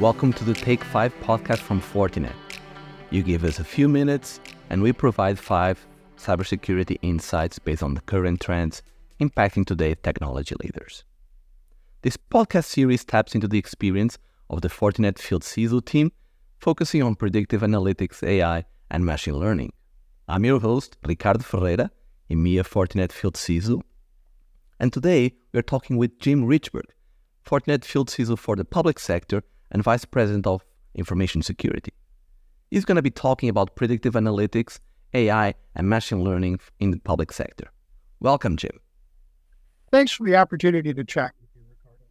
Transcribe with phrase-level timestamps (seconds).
[0.00, 2.32] Welcome to the Take 5 podcast from Fortinet.
[3.10, 5.86] You give us a few minutes and we provide five
[6.16, 8.80] cybersecurity insights based on the current trends
[9.20, 11.04] impacting today's technology leaders.
[12.00, 14.16] This podcast series taps into the experience
[14.48, 16.12] of the Fortinet Field CISO team,
[16.56, 19.74] focusing on predictive analytics, AI, and machine learning.
[20.26, 21.90] I'm your host, Ricardo Ferreira,
[22.30, 23.82] EMEA Fortinet Field CISO,
[24.78, 26.88] and today we're talking with Jim Richberg,
[27.46, 31.92] Fortinet Field CISO for the public sector and Vice President of Information Security.
[32.70, 34.78] He's going to be talking about predictive analytics,
[35.14, 37.70] AI, and machine learning in the public sector.
[38.20, 38.78] Welcome, Jim.
[39.90, 42.04] Thanks for the opportunity to chat with you, Ricardo.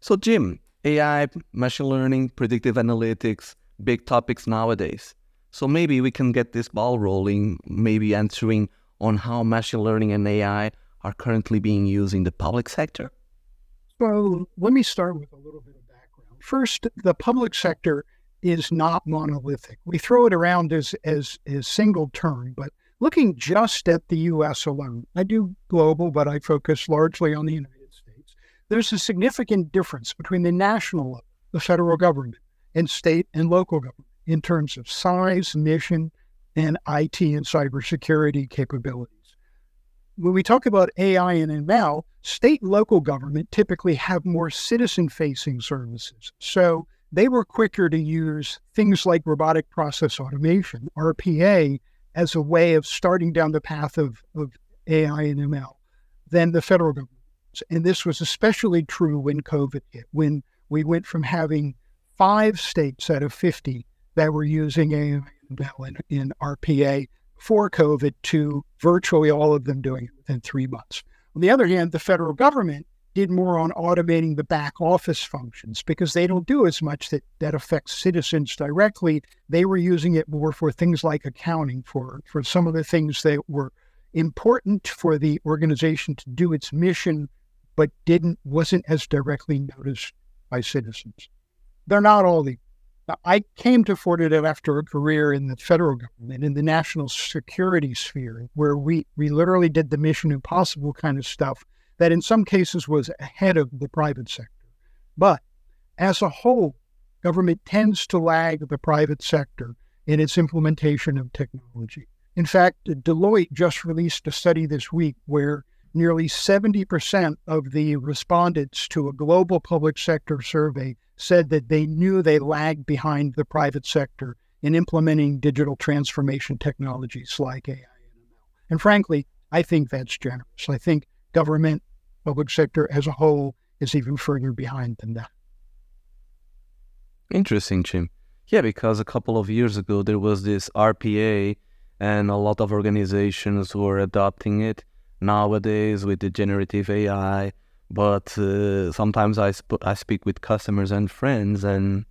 [0.00, 5.14] So, Jim, AI, machine learning, predictive analytics, big topics nowadays.
[5.50, 8.68] So maybe we can get this ball rolling, maybe answering
[9.00, 10.70] on how machine learning and AI
[11.02, 13.10] are currently being used in the public sector.
[13.98, 15.87] So let me start with a little bit of.
[16.40, 18.04] First, the public sector
[18.42, 19.78] is not monolithic.
[19.84, 24.66] We throw it around as as as single term, but looking just at the US
[24.66, 28.36] alone, I do global, but I focus largely on the United States.
[28.68, 32.36] There's a significant difference between the national level, the federal government,
[32.74, 36.12] and state and local government in terms of size, mission,
[36.54, 39.17] and IT and cybersecurity capabilities.
[40.18, 45.08] When we talk about AI and ML, state and local government typically have more citizen
[45.08, 46.32] facing services.
[46.40, 51.78] So they were quicker to use things like robotic process automation, RPA,
[52.16, 54.50] as a way of starting down the path of, of
[54.88, 55.74] AI and ML
[56.28, 57.12] than the federal government.
[57.70, 61.76] And this was especially true when COVID hit, when we went from having
[62.16, 63.86] five states out of 50
[64.16, 67.06] that were using AI and ML in, in RPA
[67.38, 71.02] for COVID to virtually all of them doing it within three months.
[71.34, 75.82] On the other hand, the federal government did more on automating the back office functions
[75.82, 79.22] because they don't do as much that, that affects citizens directly.
[79.48, 83.22] They were using it more for things like accounting, for, for some of the things
[83.22, 83.72] that were
[84.14, 87.28] important for the organization to do its mission,
[87.76, 90.12] but didn't wasn't as directly noticed
[90.50, 91.28] by citizens.
[91.86, 92.42] They're not all
[93.24, 97.94] I came to Fortinet after a career in the federal government, in the national security
[97.94, 101.64] sphere, where we, we literally did the mission impossible kind of stuff
[101.98, 104.50] that in some cases was ahead of the private sector.
[105.16, 105.40] But
[105.96, 106.76] as a whole,
[107.22, 109.74] government tends to lag the private sector
[110.06, 112.08] in its implementation of technology.
[112.36, 115.64] In fact, Deloitte just released a study this week where
[115.94, 122.22] nearly 70% of the respondents to a global public sector survey said that they knew
[122.22, 128.46] they lagged behind the private sector in implementing digital transformation technologies like AI and ML.
[128.70, 130.68] And frankly, I think that's generous.
[130.68, 131.82] I think government
[132.24, 135.30] public sector as a whole is even further behind than that.
[137.32, 138.10] Interesting, Jim.
[138.48, 141.56] Yeah, because a couple of years ago there was this RPA,
[142.00, 144.84] and a lot of organizations were adopting it.
[145.20, 147.52] Nowadays, with the generative AI,
[147.90, 152.04] but uh, sometimes I, sp- I speak with customers and friends, and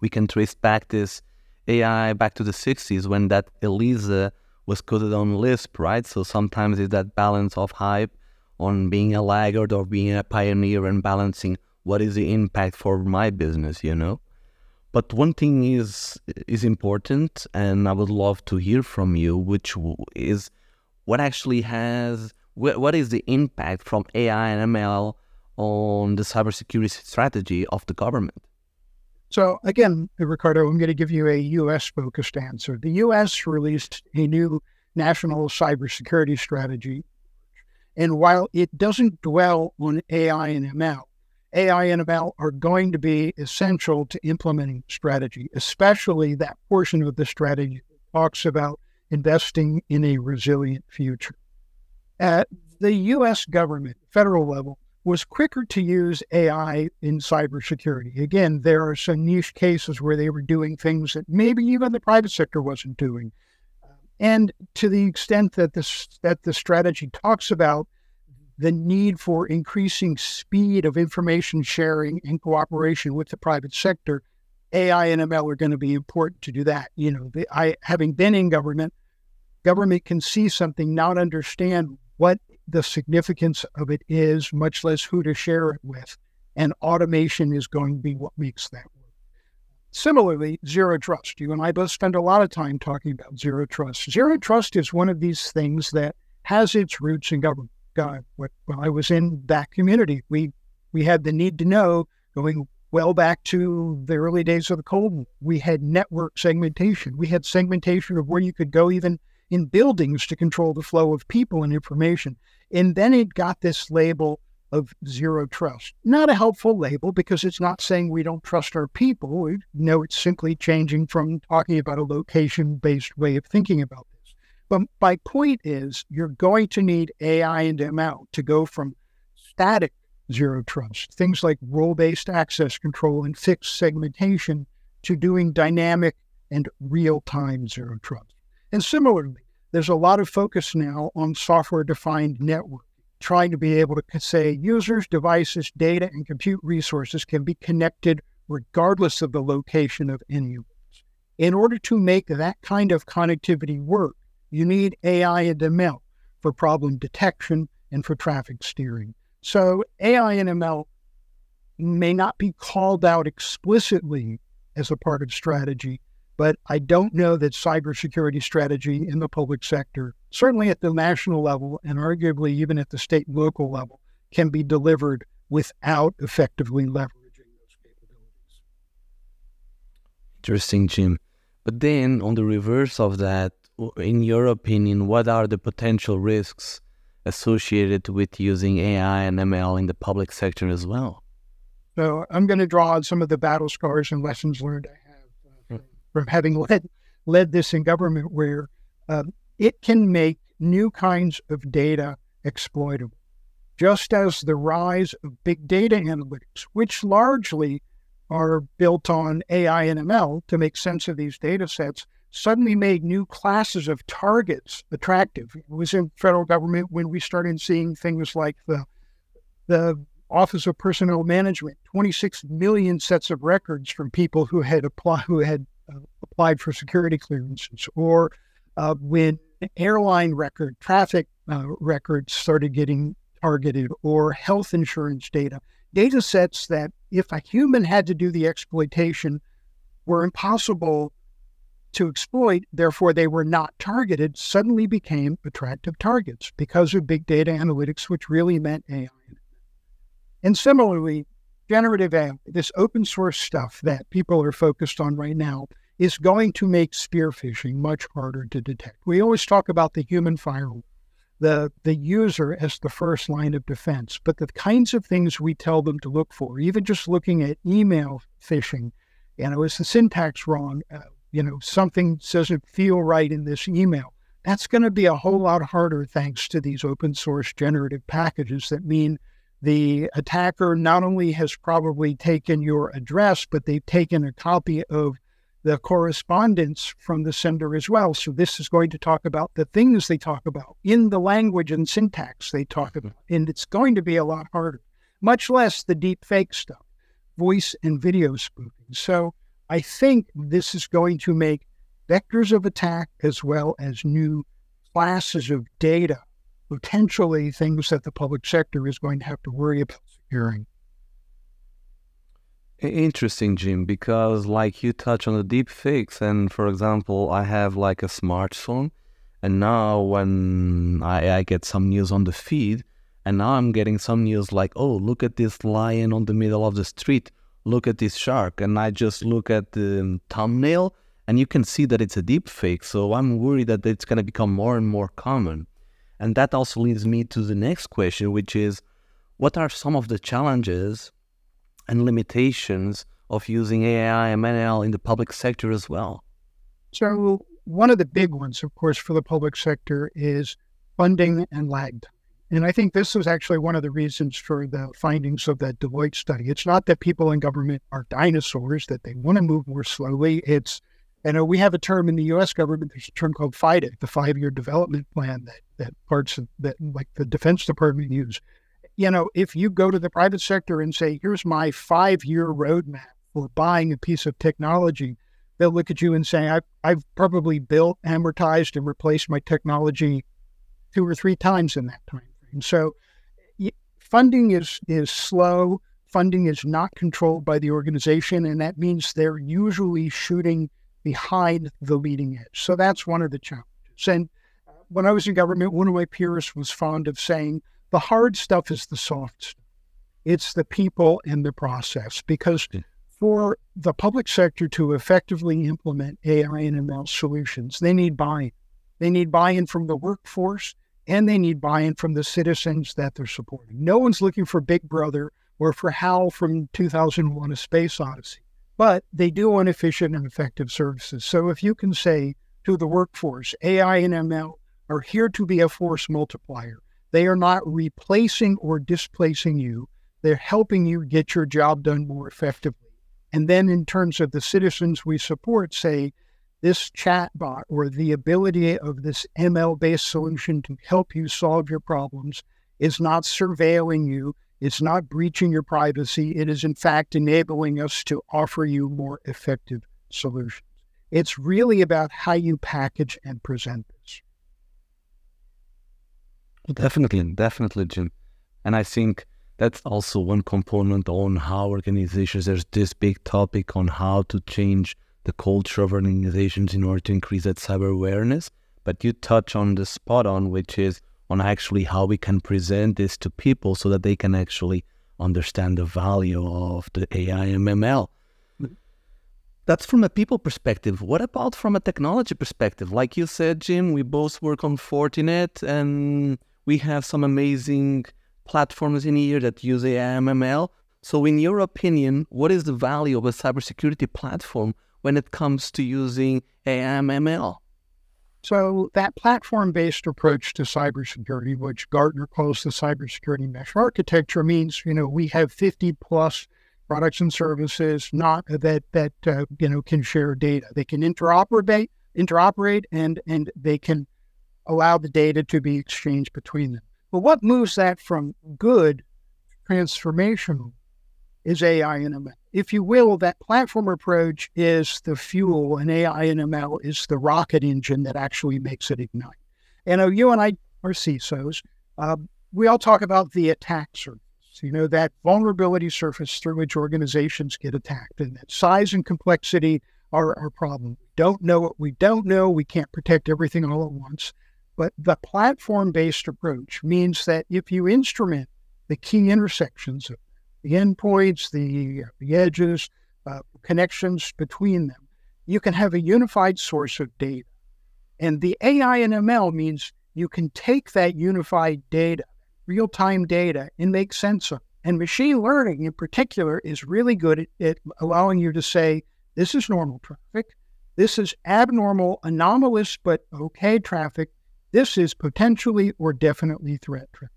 [0.00, 1.22] we can trace back this
[1.68, 4.32] AI back to the 60s when that ELIZA
[4.66, 6.06] was coded on Lisp, right?
[6.06, 8.16] So sometimes it's that balance of hype
[8.58, 12.98] on being a laggard or being a pioneer and balancing what is the impact for
[12.98, 14.20] my business, you know?
[14.92, 16.18] But one thing is
[16.48, 19.76] is important, and I would love to hear from you, which
[20.16, 20.50] is
[21.04, 25.14] what actually has what is the impact from AI and ML
[25.56, 28.42] on the cybersecurity strategy of the government?
[29.30, 31.86] So again, Ricardo, I'm going to give you a U.S.
[31.86, 32.78] focused answer.
[32.80, 33.46] The U.S.
[33.46, 34.60] released a new
[34.94, 37.04] national cybersecurity strategy
[37.96, 41.02] and while it doesn't dwell on AI and ML,
[41.52, 47.16] AI and ML are going to be essential to implementing strategy, especially that portion of
[47.16, 51.34] the strategy that talks about investing in a resilient future.
[52.20, 52.48] At
[52.80, 58.20] the US government, federal level, was quicker to use AI in cybersecurity.
[58.20, 62.00] Again, there are some niche cases where they were doing things that maybe even the
[62.00, 63.32] private sector wasn't doing.
[64.20, 67.88] And to the extent that this that the strategy talks about
[68.58, 74.22] the need for increasing speed of information sharing and cooperation with the private sector,
[74.74, 76.90] AI and ML are going to be important to do that.
[76.96, 78.92] You know, the, I having been in government,
[79.62, 82.38] government can see something, not understand what
[82.68, 86.18] the significance of it is, much less who to share it with,
[86.54, 89.14] and automation is going to be what makes that work.
[89.90, 91.40] Similarly, zero trust.
[91.40, 94.10] You and I both spend a lot of time talking about zero trust.
[94.10, 97.70] Zero trust is one of these things that has its roots in government.
[97.94, 100.52] God, when I was in that community, we
[100.92, 104.82] we had the need to know going well back to the early days of the
[104.82, 105.26] Cold War.
[105.40, 107.16] We had network segmentation.
[107.16, 109.18] We had segmentation of where you could go even
[109.50, 112.36] in buildings to control the flow of people and information.
[112.70, 114.40] And then it got this label
[114.72, 115.94] of zero trust.
[116.04, 119.40] Not a helpful label because it's not saying we don't trust our people.
[119.40, 124.06] We know it's simply changing from talking about a location based way of thinking about
[124.12, 124.34] this.
[124.68, 128.94] But my point is, you're going to need AI and ML to go from
[129.34, 129.92] static
[130.32, 134.66] zero trust, things like role based access control and fixed segmentation,
[135.02, 136.14] to doing dynamic
[136.50, 138.34] and real time zero trust.
[138.72, 142.84] And similarly, there's a lot of focus now on software defined network,
[143.18, 148.20] trying to be able to say users, devices, data, and compute resources can be connected
[148.48, 150.64] regardless of the location of any of.
[151.38, 154.14] In order to make that kind of connectivity work,
[154.50, 156.00] you need AI and ML
[156.40, 159.14] for problem detection and for traffic steering.
[159.40, 160.84] So AI and ML
[161.78, 164.38] may not be called out explicitly
[164.76, 166.00] as a part of strategy,
[166.40, 171.42] but I don't know that cybersecurity strategy in the public sector, certainly at the national
[171.42, 174.00] level and arguably even at the state and local level,
[174.32, 178.62] can be delivered without effectively leveraging those capabilities.
[180.38, 181.18] Interesting, Jim.
[181.62, 183.52] But then, on the reverse of that,
[183.98, 186.80] in your opinion, what are the potential risks
[187.26, 191.22] associated with using AI and ML in the public sector as well.
[191.96, 194.99] So I'm going to draw on some of the battle scars and lessons learned I
[196.12, 196.88] from, having led
[197.26, 198.68] led this in government, where
[199.08, 203.16] um, it can make new kinds of data exploitable,
[203.78, 207.82] just as the rise of big data analytics, which largely
[208.30, 213.02] are built on AI and ML to make sense of these data sets, suddenly made
[213.02, 215.54] new classes of targets attractive.
[215.56, 218.84] It was in federal government when we started seeing things like the
[219.66, 225.22] the Office of Personnel Management, 26 million sets of records from people who had applied
[225.22, 225.66] who had
[226.22, 228.32] applied for security clearances, or
[228.76, 229.38] uh, when
[229.76, 235.60] airline record traffic uh, records started getting targeted, or health insurance data,
[235.94, 239.40] data sets that if a human had to do the exploitation
[240.06, 241.12] were impossible
[241.92, 247.50] to exploit, therefore they were not targeted, suddenly became attractive targets because of big data
[247.50, 249.08] analytics, which really meant AI.
[250.42, 251.26] And similarly,
[251.68, 255.66] generative AI, this open source stuff that people are focused on right now,
[256.00, 258.96] is going to make spear phishing much harder to detect.
[259.04, 260.82] We always talk about the human firewall,
[261.40, 265.54] the, the user as the first line of defense, but the kinds of things we
[265.54, 268.92] tell them to look for, even just looking at email phishing,
[269.36, 270.80] you know, is the syntax wrong?
[270.90, 271.00] Uh,
[271.32, 274.14] you know, something doesn't feel right in this email.
[274.42, 278.70] That's going to be a whole lot harder thanks to these open source generative packages
[278.70, 279.18] that mean
[279.60, 285.18] the attacker not only has probably taken your address, but they've taken a copy of
[285.62, 288.14] the correspondence from the sender as well.
[288.14, 291.70] So this is going to talk about the things they talk about in the language
[291.70, 293.08] and syntax they talk mm-hmm.
[293.08, 293.22] about.
[293.28, 294.80] And it's going to be a lot harder,
[295.20, 296.84] much less the deep fake stuff,
[297.36, 298.72] voice and video spoofing.
[298.92, 299.34] So
[299.68, 301.66] I think this is going to make
[302.08, 304.44] vectors of attack as well as new
[304.92, 306.18] classes of data
[306.70, 310.66] potentially things that the public sector is going to have to worry about securing.
[312.80, 317.76] Interesting, Jim, because like you touch on the deep fakes, and for example, I have
[317.76, 318.90] like a smartphone,
[319.42, 322.84] and now when I, I get some news on the feed,
[323.24, 326.66] and now I'm getting some news like, oh, look at this lion on the middle
[326.66, 327.30] of the street
[327.64, 330.94] look at this shark and I just look at the um, thumbnail
[331.26, 332.84] and you can see that it's a deep fake.
[332.84, 335.66] So I'm worried that it's going to become more and more common.
[336.18, 338.82] And that also leads me to the next question, which is
[339.36, 341.12] what are some of the challenges
[341.90, 346.24] and limitations of using AI and ML in the public sector as well?
[346.92, 350.56] So, one of the big ones, of course, for the public sector is
[350.96, 352.12] funding and lag time.
[352.52, 355.78] And I think this was actually one of the reasons for the findings of that
[355.78, 356.48] Deloitte study.
[356.48, 360.42] It's not that people in government are dinosaurs, that they want to move more slowly.
[360.44, 360.80] It's,
[361.24, 364.00] you know, we have a term in the US government, there's a term called FIDIC,
[364.00, 368.40] the five year development plan that, that parts of that, like the Defense Department use.
[369.00, 372.48] You know, if you go to the private sector and say, here's my five year
[372.48, 375.16] roadmap for buying a piece of technology,
[375.56, 380.22] they'll look at you and say, I've, I've probably built, amortized, and replaced my technology
[380.94, 382.28] two or three times in that time.
[382.52, 382.94] And so
[383.98, 385.80] funding is, is slow.
[386.04, 390.68] Funding is not controlled by the organization, and that means they're usually shooting
[391.04, 392.48] behind the leading edge.
[392.52, 393.66] So that's one of the challenges.
[394.06, 394.28] And
[394.68, 397.98] uh, when I was in government, one of my peers was fond of saying, the
[397.98, 399.64] hard stuff is the soft stuff.
[400.24, 402.22] it's the people and the process.
[402.22, 402.80] Because hmm.
[403.08, 408.52] for the public sector to effectively implement AI and ML solutions, they need buy in.
[408.98, 410.74] They need buy in from the workforce
[411.06, 413.82] and they need buy in from the citizens that they're supporting.
[413.82, 418.40] No one's looking for Big Brother or for HAL from 2001 A Space Odyssey,
[418.76, 421.24] but they do want efficient and effective services.
[421.24, 424.54] So if you can say to the workforce, AI and ML
[424.88, 426.78] are here to be a force multiplier,
[427.12, 429.88] they are not replacing or displacing you,
[430.22, 432.88] they're helping you get your job done more effectively.
[433.32, 436.12] And then, in terms of the citizens we support, say,
[436.60, 441.80] this chatbot or the ability of this ML based solution to help you solve your
[441.80, 442.42] problems
[442.78, 444.34] is not surveilling you.
[444.60, 446.36] It's not breaching your privacy.
[446.36, 450.62] It is, in fact, enabling us to offer you more effective solutions.
[451.10, 454.22] It's really about how you package and present this.
[456.72, 458.12] Definitely, definitely, Jim.
[458.64, 459.26] And I think
[459.56, 464.96] that's also one component on how organizations, there's this big topic on how to change
[465.24, 468.50] the culture of organizations in order to increase that cyber awareness.
[468.84, 472.96] But you touch on the spot on, which is on actually how we can present
[472.96, 474.84] this to people so that they can actually
[475.18, 478.08] understand the value of the AI and ML.
[479.66, 481.00] That's from a people perspective.
[481.02, 482.92] What about from a technology perspective?
[482.92, 488.06] Like you said, Jim, we both work on Fortinet and we have some amazing
[488.44, 490.66] platforms in here that use AI.
[491.02, 495.70] So, in your opinion, what is the value of a cybersecurity platform when it comes
[495.72, 497.56] to using AMML?
[498.42, 504.94] So that platform-based approach to cybersecurity, which Gartner calls the cybersecurity mesh architecture, means you
[504.94, 506.46] know we have 50 plus
[506.90, 510.66] products and services not that that uh, you know can share data.
[510.74, 514.08] They can interoperate, interoperate, and and they can
[514.66, 516.82] allow the data to be exchanged between them.
[517.12, 519.04] But what moves that from good
[519.68, 520.72] transformational
[521.44, 526.24] is AI and ML if you will, that platform approach is the fuel, and AI
[526.24, 529.36] and ML is the rocket engine that actually makes it ignite.
[529.86, 531.62] And uh, you and I are CISOs.
[531.96, 532.16] Uh,
[532.52, 534.20] we all talk about the attack surface,
[534.62, 539.82] you know, that vulnerability surface through which organizations get attacked, and that size and complexity
[540.12, 540.96] are our problem.
[541.00, 542.50] We don't know what we don't know.
[542.50, 544.32] We can't protect everything all at once.
[544.76, 548.48] But the platform based approach means that if you instrument
[548.88, 550.16] the key intersections of
[550.62, 552.90] the endpoints, the, the edges,
[553.26, 555.08] uh, connections between them.
[555.46, 557.46] You can have a unified source of data.
[558.18, 562.24] And the AI and ML means you can take that unified data,
[562.70, 564.60] real time data, and make sense of.
[564.84, 569.02] And machine learning in particular is really good at, at allowing you to say,
[569.34, 570.54] this is normal traffic.
[570.94, 574.30] This is abnormal, anomalous, but okay traffic.
[574.70, 577.34] This is potentially or definitely threat traffic.